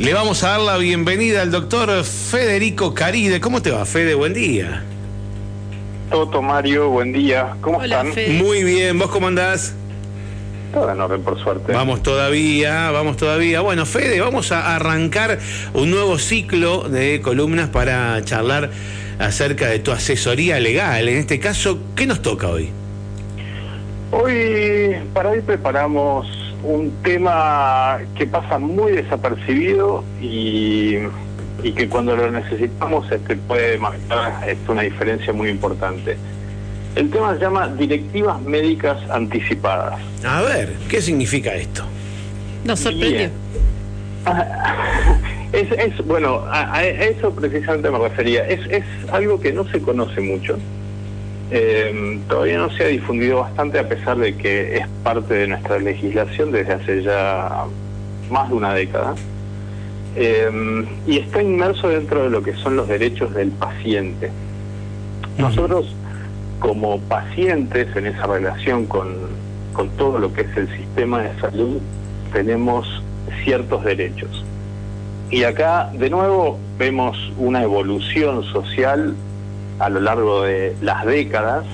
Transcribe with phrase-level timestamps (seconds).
[0.00, 3.38] Le vamos a dar la bienvenida al doctor Federico Caride.
[3.38, 4.14] ¿Cómo te va, Fede?
[4.14, 4.82] Buen día.
[6.10, 7.54] Toto, Mario, buen día.
[7.60, 8.14] ¿Cómo Hola, están?
[8.14, 8.42] Fede.
[8.42, 9.74] Muy bien, ¿vos cómo andás?
[10.72, 11.74] Todo en orden, por suerte.
[11.74, 13.60] Vamos todavía, vamos todavía.
[13.60, 15.38] Bueno, Fede, vamos a arrancar
[15.74, 18.70] un nuevo ciclo de columnas para charlar
[19.18, 21.10] acerca de tu asesoría legal.
[21.10, 22.70] En este caso, ¿qué nos toca hoy?
[24.12, 30.96] Hoy, para hoy preparamos un tema que pasa muy desapercibido y,
[31.62, 36.16] y que cuando lo necesitamos este, puede marcar este, una diferencia muy importante.
[36.96, 40.00] El tema se llama directivas médicas anticipadas.
[40.26, 41.84] A ver, ¿qué significa esto?
[42.64, 43.30] Nos sorprendió.
[45.52, 48.46] Es, es bueno, a, a eso precisamente me refería.
[48.46, 50.56] Es, es algo que no se conoce mucho.
[51.52, 55.78] Eh, todavía no se ha difundido bastante a pesar de que es parte de nuestra
[55.78, 57.64] legislación desde hace ya
[58.30, 59.14] más de una década.
[60.16, 64.30] Eh, y está inmerso dentro de lo que son los derechos del paciente.
[65.38, 65.94] Nosotros,
[66.58, 69.14] como pacientes en esa relación con,
[69.72, 71.78] con todo lo que es el sistema de salud,
[72.32, 73.02] tenemos
[73.44, 74.44] ciertos derechos.
[75.30, 79.14] Y acá, de nuevo, vemos una evolución social
[79.80, 81.64] a lo largo de las décadas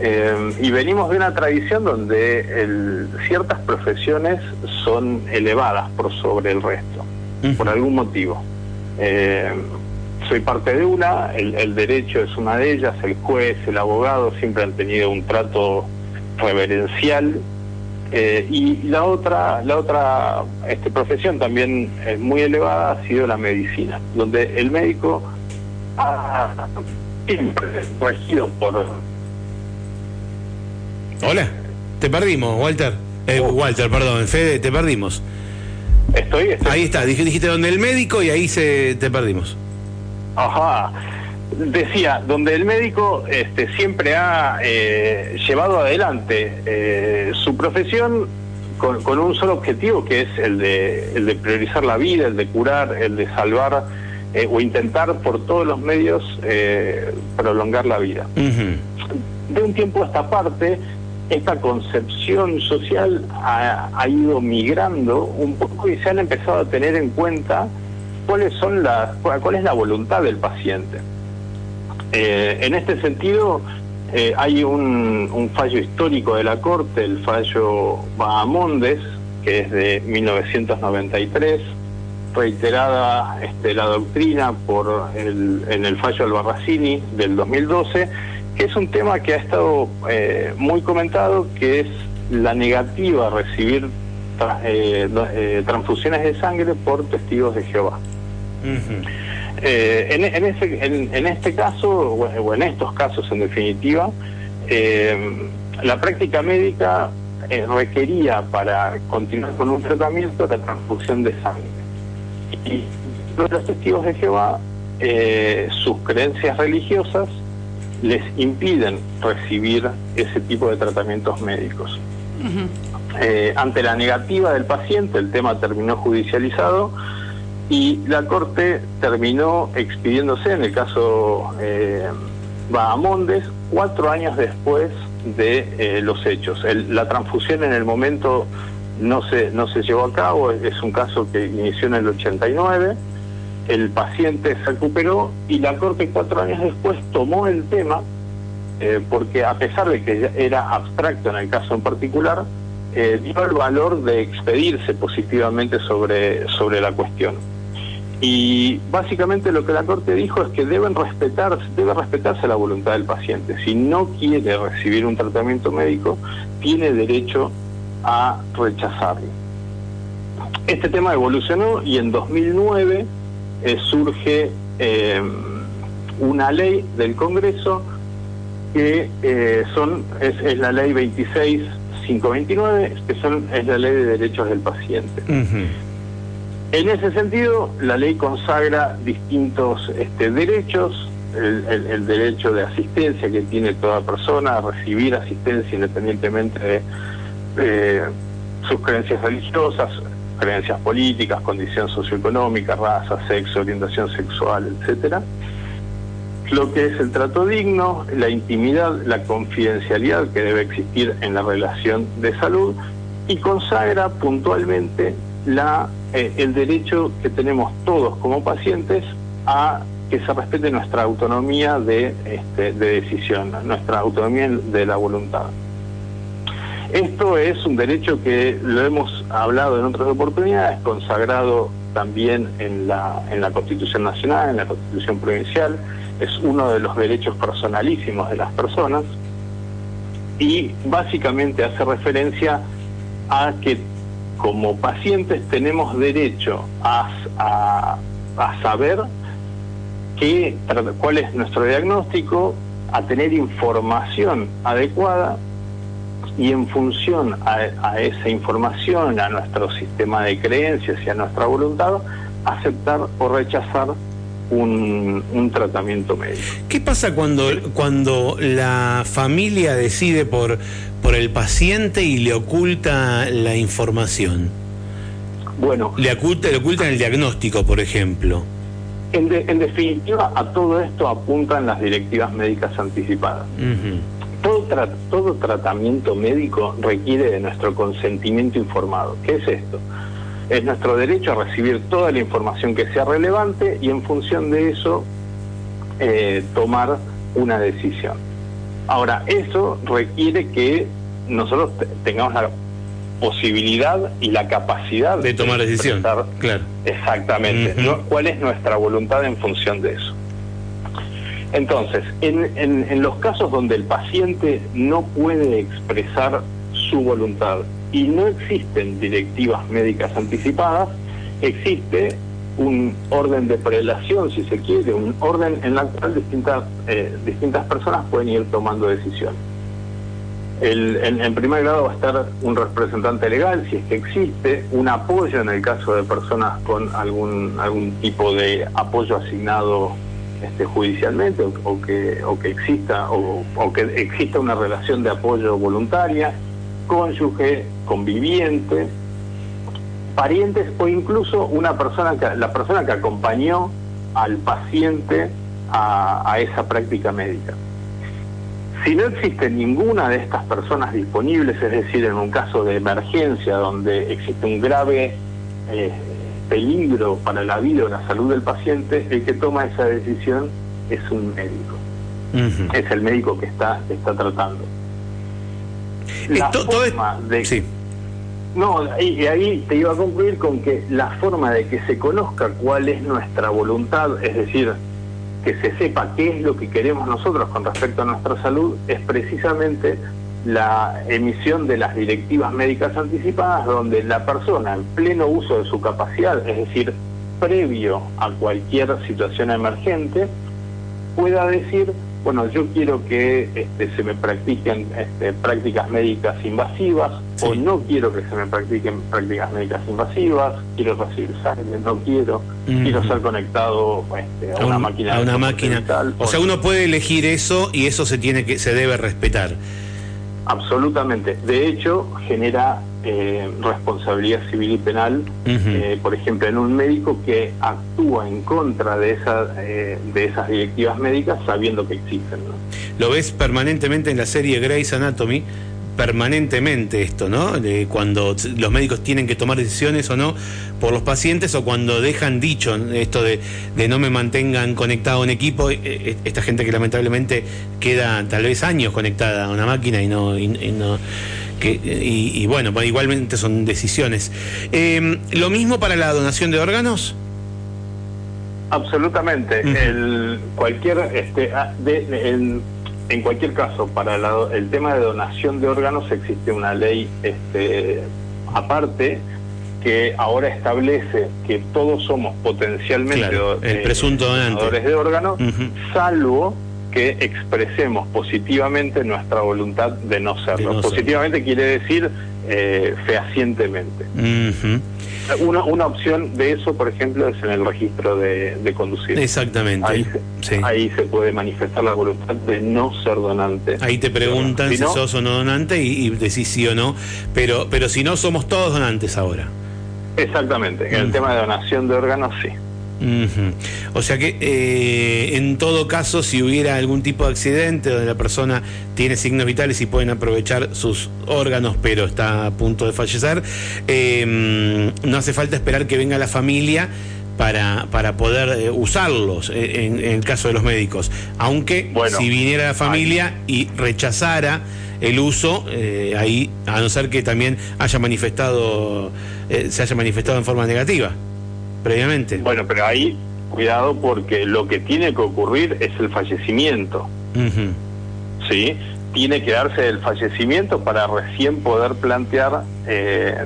[0.00, 4.40] eh, y venimos de una tradición donde el- ciertas profesiones
[4.84, 7.04] son elevadas por sobre el resto,
[7.56, 8.42] por algún motivo.
[8.98, 9.50] Eh,
[10.28, 14.32] soy parte de una, el, el derecho es una de ellas, el juez, el abogado
[14.40, 15.84] siempre han tenido un trato
[16.38, 17.40] reverencial
[18.12, 24.00] eh, y la otra, la otra este, profesión también muy elevada ha sido la medicina,
[24.14, 25.22] donde el médico
[25.96, 26.50] ha
[27.26, 27.66] siempre
[28.00, 28.86] regido por
[31.24, 31.48] Hola,
[32.00, 32.94] te perdimos, Walter.
[33.26, 35.22] Eh, Walter, perdón, Fede, te perdimos.
[36.14, 39.56] estoy, estoy Ahí está, dij- dijiste donde el médico y ahí se te perdimos.
[40.34, 40.92] Ajá.
[41.56, 48.26] Decía, donde el médico este, siempre ha eh, llevado adelante eh, su profesión
[48.78, 52.36] con, con un solo objetivo, que es el de, el de priorizar la vida, el
[52.36, 53.84] de curar, el de salvar
[54.34, 58.26] eh, o intentar por todos los medios eh, prolongar la vida.
[58.34, 60.78] De un tiempo a esta parte,
[61.30, 66.96] esta concepción social ha, ha ido migrando un poco y se han empezado a tener
[66.96, 67.68] en cuenta
[68.26, 70.98] cuáles son las, cuál cuál es la voluntad del paciente.
[72.12, 73.60] Eh, en este sentido,
[74.12, 79.00] eh, hay un, un fallo histórico de la Corte, el fallo Bahamondes,
[79.42, 81.60] que es de 1993,
[82.34, 88.08] reiterada este, la doctrina por el, en el fallo Albarracini del 2012,
[88.56, 91.86] que es un tema que ha estado eh, muy comentado, que es
[92.30, 93.88] la negativa a recibir
[94.38, 97.98] tra- eh, eh, transfusiones de sangre por testigos de Jehová.
[99.62, 104.10] Eh, en, en ese- en- en este caso, o en estos casos en definitiva,
[105.82, 107.10] la práctica médica
[107.68, 111.81] requería para continuar con un tratamiento la transfusión de sangre.
[112.64, 112.84] Y
[113.36, 114.58] los testigos de Jehová,
[115.00, 117.28] eh, sus creencias religiosas
[118.02, 121.98] les impiden recibir ese tipo de tratamientos médicos.
[123.20, 126.90] Eh, ante la negativa del paciente, el tema terminó judicializado
[127.68, 132.06] y la Corte terminó expidiéndose, en el caso eh,
[132.70, 134.90] Bahamondes, cuatro años después
[135.36, 136.64] de eh, los hechos.
[136.64, 138.46] El- la transfusión en el momento
[139.02, 142.96] no se, no se llevó a cabo, es un caso que inició en el 89,
[143.68, 148.02] el paciente se recuperó y la Corte cuatro años después tomó el tema
[148.80, 152.44] eh, porque a pesar de que era abstracto en el caso en particular,
[152.94, 157.36] eh, dio el valor de expedirse positivamente sobre, sobre la cuestión.
[158.20, 162.92] Y básicamente lo que la Corte dijo es que deben respetarse, debe respetarse la voluntad
[162.92, 163.56] del paciente.
[163.64, 166.18] Si no quiere recibir un tratamiento médico,
[166.60, 167.52] tiene derecho
[168.56, 169.26] rechazarlo.
[170.66, 173.04] Este tema evolucionó y en 2009
[173.64, 175.22] eh, surge eh,
[176.20, 177.82] una ley del Congreso
[178.72, 184.48] que eh, son es, es la ley 26529, que son es la ley de derechos
[184.48, 185.22] del paciente.
[186.72, 193.30] En ese sentido, la ley consagra distintos este, derechos, el, el- el derecho de asistencia
[193.30, 196.80] que tiene toda persona a recibir asistencia independientemente de
[197.56, 198.02] eh,
[198.68, 199.90] sus creencias religiosas,
[200.38, 205.22] creencias políticas, condición socioeconómica, raza, sexo, orientación sexual, etcétera.
[206.50, 211.42] Lo que es el trato digno, la intimidad, la confidencialidad que debe existir en la
[211.42, 212.74] relación de salud
[213.28, 215.14] y consagra puntualmente
[215.46, 219.04] la, eh, el derecho que tenemos todos como pacientes
[219.46, 225.46] a que se respete nuestra autonomía de, este, de decisión, nuestra autonomía de la voluntad.
[226.92, 233.22] Esto es un derecho que lo hemos hablado en otras oportunidades, consagrado también en la,
[233.30, 235.78] en la Constitución Nacional, en la Constitución Provincial,
[236.20, 239.04] es uno de los derechos personalísimos de las personas
[240.38, 242.60] y básicamente hace referencia
[243.30, 243.78] a que
[244.36, 247.96] como pacientes tenemos derecho a, a,
[248.36, 249.00] a saber
[250.18, 250.58] qué,
[250.98, 252.54] cuál es nuestro diagnóstico,
[252.92, 255.38] a tener información adecuada
[256.38, 261.94] y en función a, esa información, a nuestro sistema de creencias y a nuestra voluntad,
[262.44, 263.88] aceptar o rechazar
[264.50, 266.42] un, un, tratamiento médico.
[266.68, 270.58] ¿Qué pasa cuando, cuando la familia decide por,
[271.02, 274.50] por el paciente y le oculta la información?
[275.58, 275.94] Bueno.
[275.96, 278.44] Le oculta, le ocultan el diagnóstico, por ejemplo.
[279.12, 283.46] En, en, definitiva, a todo esto apuntan las directivas médicas anticipadas.
[284.42, 284.66] Todo,
[285.10, 289.16] todo tratamiento médico requiere de nuestro consentimiento informado.
[289.24, 289.78] ¿Qué es esto?
[290.50, 294.70] Es nuestro derecho a recibir toda la información que sea relevante y en función de
[294.70, 295.04] eso
[295.98, 296.98] eh, tomar
[297.34, 298.16] una decisión.
[298.88, 300.86] Ahora, eso requiere que
[301.28, 301.70] nosotros
[302.04, 302.50] tengamos la
[303.20, 306.00] posibilidad y la capacidad de tomar decisión.
[306.00, 306.26] Claro.
[306.84, 307.76] Exactamente.
[308.08, 310.14] ¿Cuál es nuestra voluntad en función de eso?
[311.52, 317.58] Entonces, en, en, los casos donde el paciente no puede expresar su voluntad
[317.92, 320.88] y no existen directivas médicas anticipadas,
[321.42, 322.16] existe
[322.56, 327.66] un orden de prelación, si se quiere, un orden en la cual distintas, eh, distintas
[327.66, 329.38] personas pueden ir tomando decisiones.
[330.62, 334.88] El, en, primer grado va a estar un representante legal, si es que existe, un
[334.88, 339.96] apoyo en el caso de personas con algún, algún tipo de apoyo asignado
[340.42, 346.32] este, judicialmente o, que, o que exista o, que exista una relación de apoyo voluntaria,
[346.86, 348.88] cónyuge, conviviente,
[350.14, 353.70] parientes o incluso una persona que, la persona que acompañó
[354.14, 355.30] al paciente
[355.70, 357.54] a, a esa práctica médica.
[358.84, 363.56] Si no existe ninguna de estas personas disponibles, es decir, en un caso de emergencia
[363.56, 365.14] donde existe un grave
[365.70, 365.92] eh,
[366.48, 370.48] peligro para la vida o la salud del paciente, el que toma esa decisión
[370.90, 371.76] es un médico.
[372.72, 374.64] Es el médico que está, está tratando.
[376.28, 377.44] La forma de...
[377.44, 377.62] Sí.
[378.54, 382.50] No, y ahí te iba a concluir con que la forma de que se conozca
[382.50, 384.72] cuál es nuestra voluntad, es decir,
[385.42, 389.00] que se sepa qué es lo que queremos nosotros con respecto a nuestra salud es
[389.00, 389.98] precisamente
[390.44, 395.80] la emisión de las directivas médicas anticipadas donde la persona en pleno uso de su
[395.80, 396.92] capacidad, es decir,
[397.40, 400.28] previo a cualquier situación emergente,
[401.16, 401.92] pueda decir
[402.24, 407.12] bueno, yo quiero que este, se me practiquen este, prácticas médicas invasivas
[407.42, 412.42] o no quiero que se me practiquen prácticas médicas invasivas, quiero recibir sangre, no quiero,
[412.66, 415.16] quiero ser conectado este, a, una máquina.
[415.16, 415.82] A una máquina.
[416.18, 419.56] o sea, uno puede elegir eso y eso se tiene que se debe respetar.
[420.46, 421.36] Absolutamente.
[421.46, 427.52] De hecho, genera eh, responsabilidad civil y penal, eh, por ejemplo, en un médico que
[427.60, 432.40] actúa en contra de, esa, eh, de esas directivas médicas sabiendo que existen.
[432.98, 435.42] Lo ves permanentemente en la serie Grey's Anatomy,
[435.96, 437.58] permanentemente esto, ¿no?
[437.58, 440.34] De cuando los médicos tienen que tomar decisiones o no
[440.80, 443.40] por los pacientes o cuando dejan dicho esto de,
[443.76, 447.44] de no me mantengan conectado un equipo, e, e, esta gente que lamentablemente
[447.80, 450.38] queda tal vez años conectada a una máquina y no...
[450.38, 450.98] Y, no
[451.60, 454.32] que, y, bueno, igualmente son decisiones.
[454.72, 457.14] Em, ¿Lo mismo para la donación de órganos?
[458.70, 459.60] Absolutamente.
[459.60, 462.60] el, cualquier este, ah, de,
[463.12, 464.16] en cualquier caso, para
[464.54, 468.02] el tema de donación de órganos existe una ley este,
[468.54, 469.20] aparte
[469.82, 473.30] que ahora establece que todos somos potencialmente
[473.62, 475.38] el presunto donadores de órganos,
[475.92, 476.54] salvo
[476.90, 480.80] que expresemos positivamente nuestra voluntad de no serlo.
[480.80, 482.10] positivamente quiere decir
[482.48, 484.04] eh, fehacientemente.
[485.38, 489.18] Una, una opción de eso, por ejemplo, es en el registro de, conducir.
[489.18, 490.06] Exactamente.
[490.62, 493.78] Ahí, se puede manifestar la voluntad de no ser donante.
[493.80, 496.96] Ahí te preguntan si, sos o no donante y, decís sí o no,
[497.34, 499.48] pero, pero si no, somos todos donantes ahora.
[500.16, 500.88] Exactamente.
[500.88, 502.48] En el tema de donación de órganos, sí.
[503.94, 508.14] O sea que eh, en todo caso, si hubiera algún tipo de accidente donde la
[508.14, 508.62] persona
[508.94, 513.42] tiene signos vitales y pueden aprovechar sus órganos, pero está a punto de fallecer,
[513.88, 516.88] eh, no hace falta esperar que venga la familia
[517.36, 521.10] para, para poder eh, usarlos en, el caso de los médicos.
[521.38, 524.62] Aunque si viniera la familia y rechazara
[525.00, 525.66] el uso,
[526.16, 529.10] ahí, a no ser que también haya manifestado,
[529.68, 531.12] se haya manifestado en forma negativa
[531.82, 532.38] previamente.
[532.38, 533.16] Bueno, pero ahí
[533.50, 537.08] cuidado porque lo que tiene que ocurrir es el fallecimiento.
[538.50, 538.76] ¿Sí?
[539.12, 543.44] Tiene que darse el fallecimiento para recién poder plantear eh,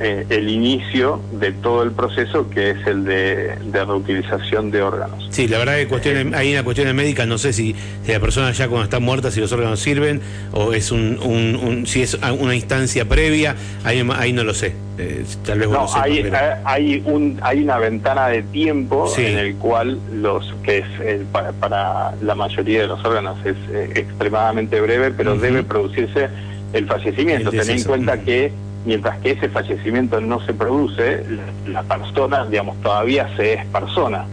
[0.00, 5.28] eh, el inicio de todo el proceso que es el de, reutilización de órganos.
[5.30, 8.68] Sí, la verdad que cuestión, hay una cuestión médica, no sé si, la persona ya
[8.68, 10.20] cuando está muerta, si los órganos sirven,
[10.52, 14.74] o es un, si es una instancia previa, ahí, ahí no lo sé.
[14.98, 16.32] Eh, tal vez no, hay, eh,
[16.64, 22.34] hay, un, hay una ventana de tiempo en el cual los que es para, la
[22.34, 23.56] mayoría de los órganos es
[23.96, 26.28] extremadamente breve, pero debe producirse
[26.72, 27.50] el fallecimiento.
[27.50, 28.52] Ten en cuenta que
[28.84, 31.24] mientras que ese fallecimiento no se produce,
[31.66, 34.26] la, persona, digamos, todavía se es persona.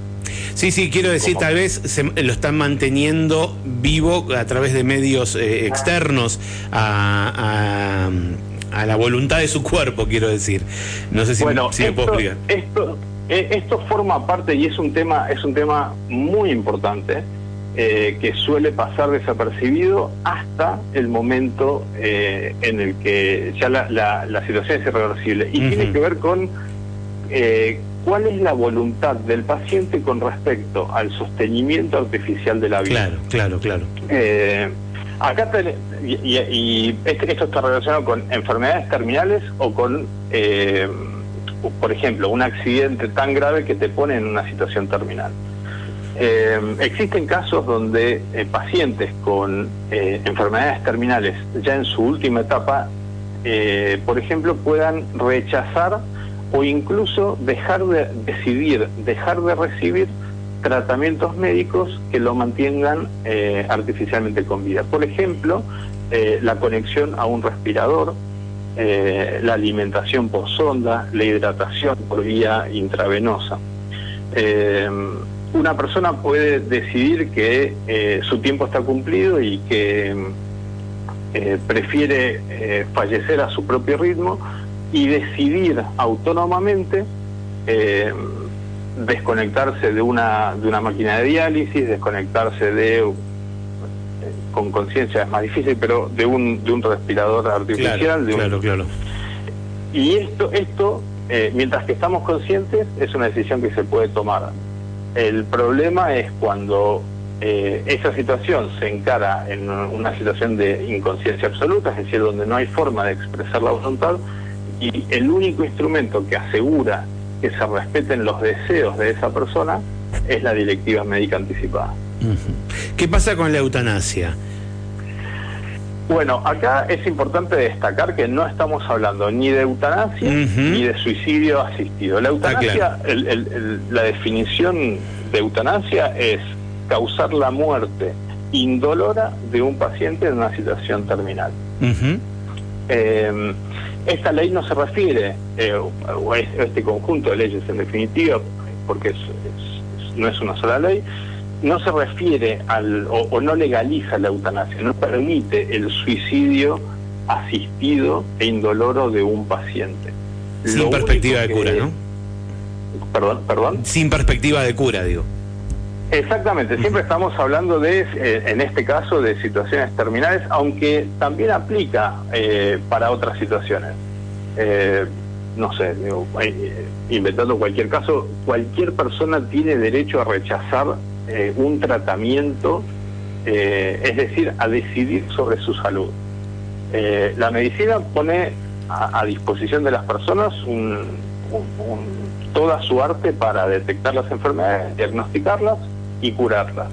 [0.53, 5.35] Sí, sí, quiero decir, tal vez se, lo están manteniendo vivo a través de medios
[5.35, 6.39] eh, externos
[6.71, 8.09] a,
[8.71, 10.63] a, la voluntad de su cuerpo, quiero decir.
[11.11, 12.37] No sé si, bueno, me puedo explicar.
[12.47, 12.97] Esto,
[13.29, 17.23] eh, esto forma parte y es un tema, es un tema muy importante
[17.75, 24.81] eh, que suele pasar desapercibido hasta el momento eh, en el que ya la, situación
[24.81, 25.49] es irreversible.
[25.53, 26.49] Y tiene que ver con
[27.29, 33.11] eh, cuál es la voluntad del paciente con respecto al sostenimiento artificial de la vida.
[33.29, 33.85] Claro, claro, claro.
[35.19, 35.51] acá
[36.03, 40.07] y, este, esto está relacionado con enfermedades terminales o con,
[41.79, 45.31] por ejemplo, un accidente tan grave que te pone en una situación terminal.
[46.21, 51.33] Eh, existen casos donde eh, pacientes con eh, enfermedades terminales
[51.63, 52.89] ya en su última etapa,
[54.05, 56.01] por ejemplo, puedan rechazar
[56.51, 60.09] o incluso dejar de decidir, dejar de recibir
[60.61, 63.07] tratamientos médicos que lo mantengan
[63.69, 64.83] artificialmente con vida.
[64.83, 65.63] Por ejemplo,
[66.41, 68.13] la conexión a un respirador,
[68.75, 73.57] la alimentación por sonda, la hidratación por vía intravenosa
[75.53, 80.15] una persona puede decidir que eh, su tiempo está cumplido y que
[81.33, 84.39] eh, prefiere eh, fallecer a su propio ritmo
[84.91, 87.05] y decidir autónomamente
[89.05, 93.03] desconectarse de una, de una máquina de diálisis, desconectarse de,
[94.51, 98.25] con conciencia es más difícil, pero de un, de un respirador artificial.
[98.25, 98.85] Claro, claro,
[99.93, 101.03] Y esto, esto
[101.53, 104.51] mientras que estamos conscientes, es una decisión que se puede tomar
[105.15, 107.03] el problema es cuando
[107.41, 112.55] eh, esa situación se encara en una situación de inconsciencia absoluta, es decir, donde no
[112.55, 114.17] hay forma de expresar la voluntad,
[114.79, 117.05] y el único instrumento que asegura
[117.41, 119.79] que se respeten los deseos de esa persona
[120.27, 121.93] es la directiva médica anticipada.
[122.97, 124.35] ¿Qué pasa con la eutanasia?
[126.09, 131.61] Bueno, acá es importante destacar que no estamos hablando ni de eutanasia ni de suicidio
[131.61, 132.19] asistido.
[132.19, 132.97] La eutanasia,
[133.91, 134.97] la definición
[135.31, 136.41] de eutanasia es
[136.87, 138.13] causar la muerte
[138.51, 141.51] indolora de un paciente en una situación terminal.
[142.89, 143.53] Eh,
[144.07, 148.39] esta ley no se refiere, eh, o este conjunto de leyes en definitiva,
[148.87, 149.13] porque
[150.15, 151.03] no es una sola ley,
[151.61, 156.79] no se refiere al, o, no legaliza la eutanasia, no permite el suicidio
[157.27, 160.13] asistido e indoloro de un paciente.
[160.65, 161.91] Sin perspectiva de cura, ¿no?
[163.13, 163.79] Perdón, perdón.
[163.83, 165.23] Sin perspectiva de cura, digo.
[166.11, 172.15] Exactamente, siempre estamos hablando de, eh, en este caso, de situaciones terminales, aunque también aplica
[172.33, 173.91] eh, para otras situaciones.
[174.57, 175.05] Eh,
[175.55, 176.25] no sé, digo,
[177.09, 180.95] inventando cualquier caso, cualquier persona tiene derecho a rechazar
[181.29, 182.83] eh, un tratamiento,
[183.45, 186.09] eh, es decir, a decidir sobre su salud.
[186.91, 188.51] Eh, la medicina pone
[188.89, 190.51] a, disposición de las personas
[192.53, 195.77] toda su arte para detectar las enfermedades, diagnosticarlas
[196.21, 196.87] y curarlas.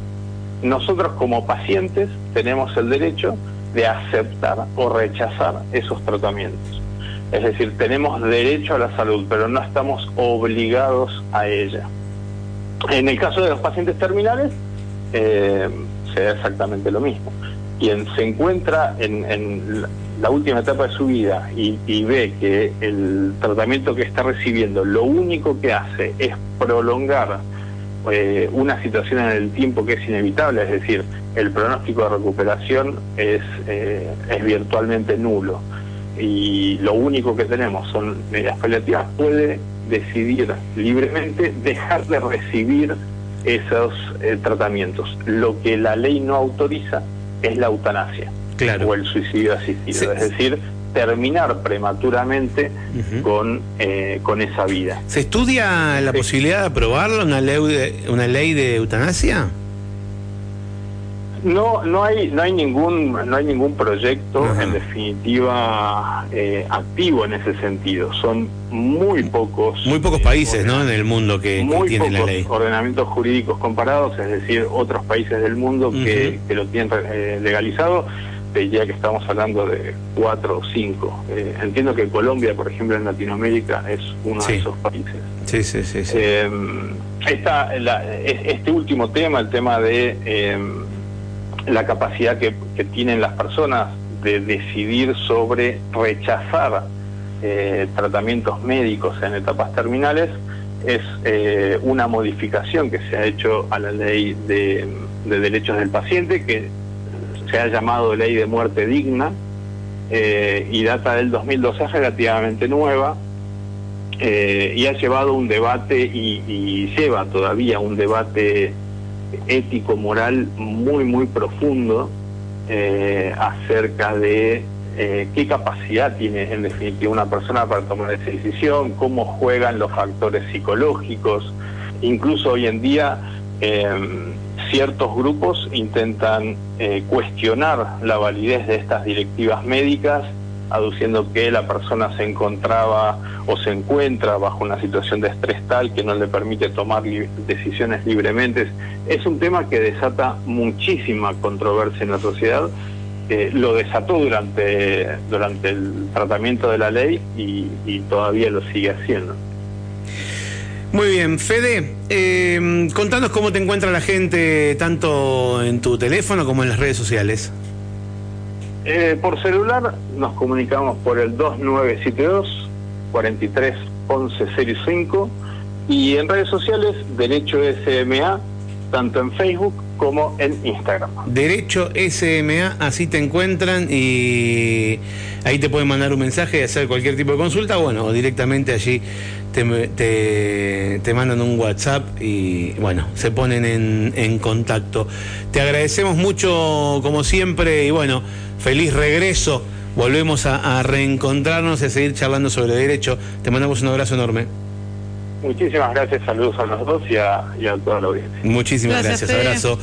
[0.63, 3.37] Nosotros como pacientes tenemos el derecho
[3.73, 6.83] de aceptar o rechazar esos tratamientos.
[7.33, 11.89] Es decir, tenemos derecho a la salud, pero no estamos obligados a ella.
[12.91, 14.53] En el caso de los pacientes terminales,
[15.13, 15.69] eh,
[16.15, 17.33] se da exactamente lo mismo.
[17.79, 19.85] quien se encuentra en,
[20.23, 25.05] la última etapa de su vida y, ve que el tratamiento que está recibiendo lo
[25.05, 27.41] único que hace es prolongar
[28.11, 31.05] eh, una situación en el tiempo que es inevitable, es decir,
[31.35, 35.61] el pronóstico de recuperación es, eh, es virtualmente nulo
[36.19, 39.59] y lo único que tenemos son medidas paliativas, puede
[39.89, 42.95] decidir libremente dejar de recibir
[43.45, 45.17] esos eh, tratamientos.
[45.25, 47.03] Lo que la ley no autoriza
[47.43, 48.31] es la eutanasia
[48.87, 50.59] o el suicidio asistido, es decir,
[50.95, 52.71] terminar prematuramente
[53.23, 55.03] con, eh, con esa vida.
[55.07, 59.49] ¿Se estudia la posibilidad de aprobarlo, una ley de, una ley de eutanasia?
[61.45, 67.35] No, no hay, no hay ningún, no hay ningún proyecto en definitiva eh, activo en
[67.35, 68.13] ese sentido.
[68.15, 70.83] Son muy pocos, muy pocos países, ¿no?
[70.83, 72.45] En el mundo que, tienen la ley.
[72.49, 78.07] Ordenamientos jurídicos comparados, es decir, otros países del mundo que, lo tienen eh, legalizado.
[78.55, 81.23] Ya que estamos hablando de cuatro o cinco.
[81.29, 85.15] Eh, entiendo que Colombia, por ejemplo, en Latinoamérica es uno de esos países.
[85.45, 86.03] Sí, sí, sí.
[86.07, 86.17] sí.
[87.29, 90.17] Esta, este último tema, el tema de
[91.67, 92.55] la capacidad que,
[92.93, 93.89] tienen las personas
[94.23, 96.85] de decidir sobre rechazar
[97.43, 100.31] eh, tratamientos médicos en etapas terminales
[100.87, 104.87] es eh, una modificación que se ha hecho a la ley de,
[105.25, 106.69] derechos del paciente que
[107.51, 109.33] se ha llamado ley de muerte digna
[110.11, 113.17] eh, y data del 2012 es relativamente nueva
[114.19, 118.73] y ha llevado un debate y lleva todavía un debate
[119.47, 122.11] ético, moral muy, muy profundo
[122.69, 124.65] eh, acerca de
[124.99, 129.91] eh, qué capacidad tiene en definitiva una persona para tomar esa decisión, cómo juegan los
[129.93, 131.53] factores psicológicos.
[132.01, 133.19] Incluso hoy en día
[133.61, 134.33] em,
[134.71, 140.25] ciertos grupos intentan eh, cuestionar la validez de estas directivas médicas
[140.71, 145.93] aduciendo que la persona se encontraba o se encuentra bajo una situación de estrés tal
[145.95, 148.69] que no le permite tomar decisiones libremente.
[149.09, 152.69] Es un tema que desata muchísima controversia en la sociedad.
[153.29, 159.35] Eh, lo desató durante, durante el tratamiento de la ley y, todavía lo sigue haciendo.
[160.93, 166.63] Muy bien, Fede, eh, contanos cómo te encuentra la gente tanto en tu teléfono como
[166.63, 167.53] en las redes sociales.
[168.89, 172.71] Eh, por celular nos comunicamos por el 2972
[173.11, 173.75] 43
[174.85, 175.31] 05
[175.89, 178.41] y en redes sociales Derecho SMA
[178.93, 181.11] tanto en Facebook como en Instagram.
[181.27, 185.01] Derecho SMA, así te encuentran y
[185.45, 188.73] ahí te pueden mandar un mensaje y hacer cualquier tipo de consulta, bueno, o directamente
[188.73, 189.03] allí
[189.53, 195.09] te, te, mandan un WhatsApp y bueno, se ponen en, en contacto.
[195.51, 198.23] Te agradecemos mucho como siempre y bueno,
[198.59, 199.63] feliz regreso.
[199.95, 203.19] Volvemos a, reencontrarnos y a seguir charlando sobre derecho.
[203.43, 204.47] Te mandamos un abrazo enorme.
[205.43, 207.45] Muchísimas gracias, saludos a los dos y a,
[207.85, 208.41] toda la audiencia.
[208.43, 209.79] Muchísimas gracias, abrazo.